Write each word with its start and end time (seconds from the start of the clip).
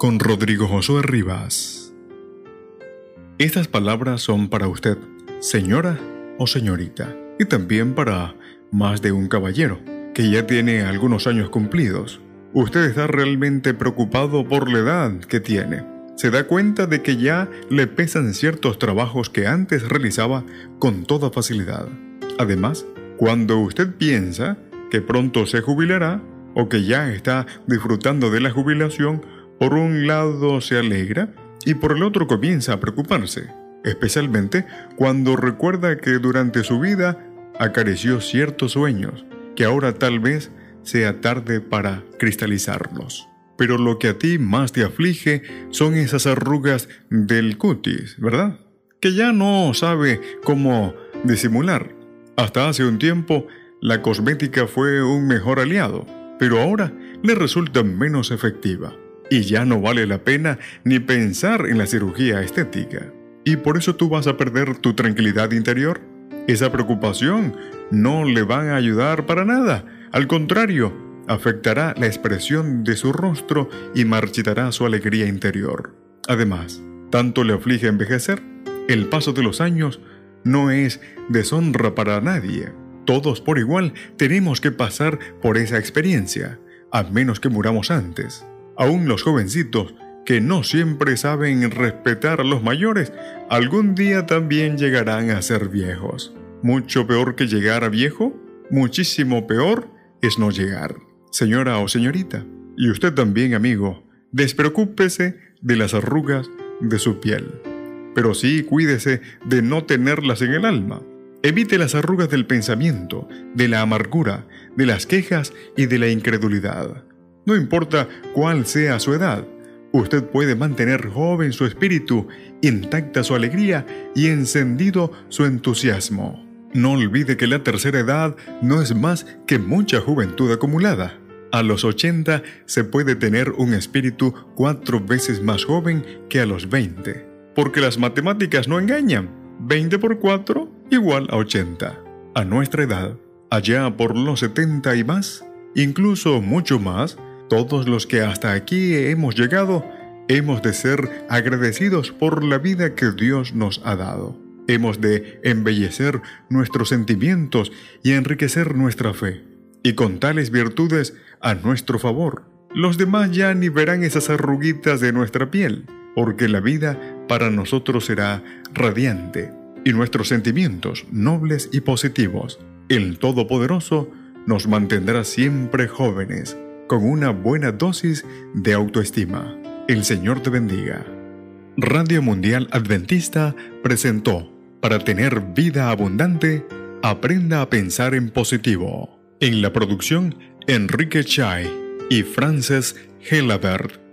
con 0.00 0.18
Rodrigo 0.18 0.66
Josué 0.66 1.02
Rivas. 1.02 1.92
Estas 3.36 3.68
palabras 3.68 4.22
son 4.22 4.48
para 4.48 4.66
usted, 4.66 4.96
señora 5.40 6.00
o 6.38 6.46
señorita, 6.46 7.14
y 7.38 7.44
también 7.44 7.94
para 7.94 8.34
más 8.72 9.02
de 9.02 9.12
un 9.12 9.28
caballero, 9.28 9.78
que 10.14 10.30
ya 10.30 10.46
tiene 10.46 10.80
algunos 10.80 11.26
años 11.26 11.50
cumplidos. 11.50 12.18
Usted 12.54 12.86
está 12.86 13.08
realmente 13.08 13.74
preocupado 13.74 14.48
por 14.48 14.72
la 14.72 14.78
edad 14.78 15.20
que 15.20 15.38
tiene. 15.38 15.84
Se 16.16 16.30
da 16.30 16.46
cuenta 16.46 16.86
de 16.86 17.02
que 17.02 17.18
ya 17.18 17.50
le 17.68 17.86
pesan 17.86 18.32
ciertos 18.32 18.78
trabajos 18.78 19.28
que 19.28 19.46
antes 19.46 19.86
realizaba 19.86 20.46
con 20.78 21.04
toda 21.04 21.30
facilidad. 21.30 21.86
Además, 22.38 22.86
cuando 23.18 23.58
usted 23.58 23.94
piensa 23.96 24.56
que 24.90 25.02
pronto 25.02 25.44
se 25.44 25.60
jubilará 25.60 26.22
o 26.54 26.70
que 26.70 26.84
ya 26.84 27.12
está 27.12 27.46
disfrutando 27.66 28.30
de 28.30 28.40
la 28.40 28.50
jubilación, 28.50 29.20
por 29.60 29.74
un 29.74 30.06
lado 30.06 30.62
se 30.62 30.78
alegra 30.78 31.34
y 31.66 31.74
por 31.74 31.94
el 31.94 32.02
otro 32.02 32.26
comienza 32.26 32.72
a 32.72 32.80
preocuparse, 32.80 33.50
especialmente 33.84 34.64
cuando 34.96 35.36
recuerda 35.36 35.98
que 35.98 36.12
durante 36.12 36.64
su 36.64 36.80
vida 36.80 37.18
acarició 37.58 38.22
ciertos 38.22 38.72
sueños 38.72 39.26
que 39.54 39.64
ahora 39.64 39.92
tal 39.92 40.18
vez 40.18 40.50
sea 40.82 41.20
tarde 41.20 41.60
para 41.60 42.02
cristalizarlos. 42.18 43.28
Pero 43.58 43.76
lo 43.76 43.98
que 43.98 44.08
a 44.08 44.18
ti 44.18 44.38
más 44.38 44.72
te 44.72 44.82
aflige 44.82 45.42
son 45.68 45.94
esas 45.94 46.26
arrugas 46.26 46.88
del 47.10 47.58
cutis, 47.58 48.16
¿verdad? 48.18 48.60
Que 48.98 49.12
ya 49.12 49.32
no 49.32 49.74
sabe 49.74 50.22
cómo 50.42 50.94
disimular. 51.24 51.94
Hasta 52.34 52.66
hace 52.66 52.86
un 52.86 52.98
tiempo, 52.98 53.46
la 53.82 54.00
cosmética 54.00 54.66
fue 54.66 55.02
un 55.02 55.28
mejor 55.28 55.60
aliado, 55.60 56.06
pero 56.38 56.62
ahora 56.62 56.94
le 57.22 57.34
resulta 57.34 57.82
menos 57.82 58.30
efectiva 58.30 58.96
y 59.30 59.42
ya 59.42 59.64
no 59.64 59.80
vale 59.80 60.06
la 60.06 60.18
pena 60.18 60.58
ni 60.84 60.98
pensar 60.98 61.66
en 61.66 61.78
la 61.78 61.86
cirugía 61.86 62.42
estética. 62.42 63.12
Y 63.44 63.56
por 63.56 63.78
eso 63.78 63.96
tú 63.96 64.10
vas 64.10 64.26
a 64.26 64.36
perder 64.36 64.76
tu 64.78 64.94
tranquilidad 64.94 65.52
interior. 65.52 66.00
Esa 66.46 66.70
preocupación 66.70 67.56
no 67.90 68.24
le 68.24 68.42
va 68.42 68.72
a 68.72 68.76
ayudar 68.76 69.24
para 69.24 69.44
nada. 69.44 69.86
Al 70.12 70.26
contrario, 70.26 70.92
afectará 71.28 71.94
la 71.96 72.06
expresión 72.06 72.84
de 72.84 72.96
su 72.96 73.12
rostro 73.12 73.70
y 73.94 74.04
marchitará 74.04 74.72
su 74.72 74.84
alegría 74.84 75.26
interior. 75.26 75.94
Además, 76.28 76.82
tanto 77.10 77.44
le 77.44 77.54
aflige 77.54 77.86
envejecer, 77.86 78.42
el 78.88 79.06
paso 79.06 79.32
de 79.32 79.42
los 79.42 79.60
años 79.60 80.00
no 80.42 80.70
es 80.70 81.00
deshonra 81.28 81.94
para 81.94 82.20
nadie. 82.20 82.72
Todos 83.04 83.40
por 83.40 83.58
igual 83.58 83.94
tenemos 84.16 84.60
que 84.60 84.72
pasar 84.72 85.18
por 85.40 85.56
esa 85.56 85.78
experiencia, 85.78 86.58
a 86.92 87.04
menos 87.04 87.40
que 87.40 87.48
muramos 87.48 87.90
antes. 87.90 88.44
Aún 88.80 89.06
los 89.06 89.22
jovencitos, 89.22 89.94
que 90.24 90.40
no 90.40 90.62
siempre 90.62 91.18
saben 91.18 91.70
respetar 91.70 92.40
a 92.40 92.44
los 92.44 92.62
mayores, 92.62 93.12
algún 93.50 93.94
día 93.94 94.24
también 94.24 94.78
llegarán 94.78 95.28
a 95.28 95.42
ser 95.42 95.68
viejos. 95.68 96.34
Mucho 96.62 97.06
peor 97.06 97.36
que 97.36 97.46
llegar 97.46 97.84
a 97.84 97.90
viejo, 97.90 98.34
muchísimo 98.70 99.46
peor 99.46 99.90
es 100.22 100.38
no 100.38 100.50
llegar. 100.50 100.96
Señora 101.30 101.76
o 101.76 101.88
señorita, 101.88 102.46
y 102.78 102.88
usted 102.88 103.12
también, 103.12 103.52
amigo, 103.52 104.02
despreocúpese 104.32 105.36
de 105.60 105.76
las 105.76 105.92
arrugas 105.92 106.48
de 106.80 106.98
su 106.98 107.20
piel. 107.20 107.60
Pero 108.14 108.32
sí 108.32 108.62
cuídese 108.62 109.20
de 109.44 109.60
no 109.60 109.84
tenerlas 109.84 110.40
en 110.40 110.54
el 110.54 110.64
alma. 110.64 111.02
Evite 111.42 111.76
las 111.76 111.94
arrugas 111.94 112.30
del 112.30 112.46
pensamiento, 112.46 113.28
de 113.54 113.68
la 113.68 113.82
amargura, 113.82 114.46
de 114.74 114.86
las 114.86 115.04
quejas 115.04 115.52
y 115.76 115.84
de 115.84 115.98
la 115.98 116.08
incredulidad. 116.08 117.04
No 117.50 117.56
importa 117.56 118.06
cuál 118.32 118.64
sea 118.64 119.00
su 119.00 119.12
edad, 119.12 119.44
usted 119.90 120.22
puede 120.22 120.54
mantener 120.54 121.08
joven 121.08 121.52
su 121.52 121.66
espíritu, 121.66 122.28
intacta 122.62 123.24
su 123.24 123.34
alegría 123.34 123.84
y 124.14 124.28
encendido 124.28 125.10
su 125.30 125.46
entusiasmo. 125.46 126.46
No 126.74 126.92
olvide 126.92 127.36
que 127.36 127.48
la 127.48 127.64
tercera 127.64 127.98
edad 127.98 128.36
no 128.62 128.80
es 128.80 128.94
más 128.94 129.26
que 129.48 129.58
mucha 129.58 130.00
juventud 130.00 130.52
acumulada. 130.52 131.18
A 131.50 131.64
los 131.64 131.82
80 131.84 132.44
se 132.66 132.84
puede 132.84 133.16
tener 133.16 133.50
un 133.50 133.74
espíritu 133.74 134.32
cuatro 134.54 135.00
veces 135.00 135.42
más 135.42 135.64
joven 135.64 136.04
que 136.28 136.38
a 136.38 136.46
los 136.46 136.70
20, 136.70 137.26
porque 137.56 137.80
las 137.80 137.98
matemáticas 137.98 138.68
no 138.68 138.78
engañan. 138.78 139.28
20 139.58 139.98
por 139.98 140.20
4 140.20 140.70
igual 140.92 141.26
a 141.32 141.36
80. 141.38 142.00
A 142.36 142.44
nuestra 142.44 142.84
edad, 142.84 143.18
allá 143.50 143.96
por 143.96 144.16
los 144.16 144.38
70 144.38 144.94
y 144.94 145.02
más, 145.02 145.44
incluso 145.74 146.40
mucho 146.40 146.78
más, 146.78 147.18
todos 147.50 147.88
los 147.88 148.06
que 148.06 148.22
hasta 148.22 148.52
aquí 148.52 148.94
hemos 148.94 149.34
llegado, 149.34 149.84
hemos 150.28 150.62
de 150.62 150.72
ser 150.72 151.26
agradecidos 151.28 152.12
por 152.12 152.44
la 152.44 152.58
vida 152.58 152.94
que 152.94 153.10
Dios 153.10 153.54
nos 153.54 153.82
ha 153.84 153.96
dado. 153.96 154.38
Hemos 154.68 155.00
de 155.00 155.40
embellecer 155.42 156.22
nuestros 156.48 156.90
sentimientos 156.90 157.72
y 158.04 158.12
enriquecer 158.12 158.76
nuestra 158.76 159.12
fe. 159.14 159.42
Y 159.82 159.94
con 159.94 160.20
tales 160.20 160.52
virtudes 160.52 161.16
a 161.40 161.54
nuestro 161.54 161.98
favor, 161.98 162.44
los 162.72 162.98
demás 162.98 163.32
ya 163.32 163.52
ni 163.52 163.68
verán 163.68 164.04
esas 164.04 164.30
arruguitas 164.30 165.00
de 165.00 165.12
nuestra 165.12 165.50
piel, 165.50 165.86
porque 166.14 166.48
la 166.48 166.60
vida 166.60 167.00
para 167.26 167.50
nosotros 167.50 168.06
será 168.06 168.44
radiante 168.72 169.50
y 169.84 169.92
nuestros 169.92 170.28
sentimientos 170.28 171.04
nobles 171.10 171.68
y 171.72 171.80
positivos. 171.80 172.60
El 172.88 173.18
Todopoderoso 173.18 174.08
nos 174.46 174.68
mantendrá 174.68 175.24
siempre 175.24 175.88
jóvenes 175.88 176.56
con 176.90 177.08
una 177.08 177.30
buena 177.30 177.70
dosis 177.70 178.24
de 178.52 178.72
autoestima. 178.72 179.56
El 179.86 180.02
Señor 180.02 180.40
te 180.42 180.50
bendiga. 180.50 181.06
Radio 181.76 182.20
Mundial 182.20 182.66
Adventista 182.72 183.54
presentó, 183.80 184.52
para 184.80 184.98
tener 184.98 185.40
vida 185.54 185.92
abundante, 185.92 186.66
aprenda 187.04 187.62
a 187.62 187.70
pensar 187.70 188.16
en 188.16 188.28
positivo. 188.30 189.20
En 189.38 189.62
la 189.62 189.72
producción, 189.72 190.34
Enrique 190.66 191.22
Chai 191.22 191.70
y 192.10 192.24
Frances 192.24 192.96
Helabert. 193.20 194.09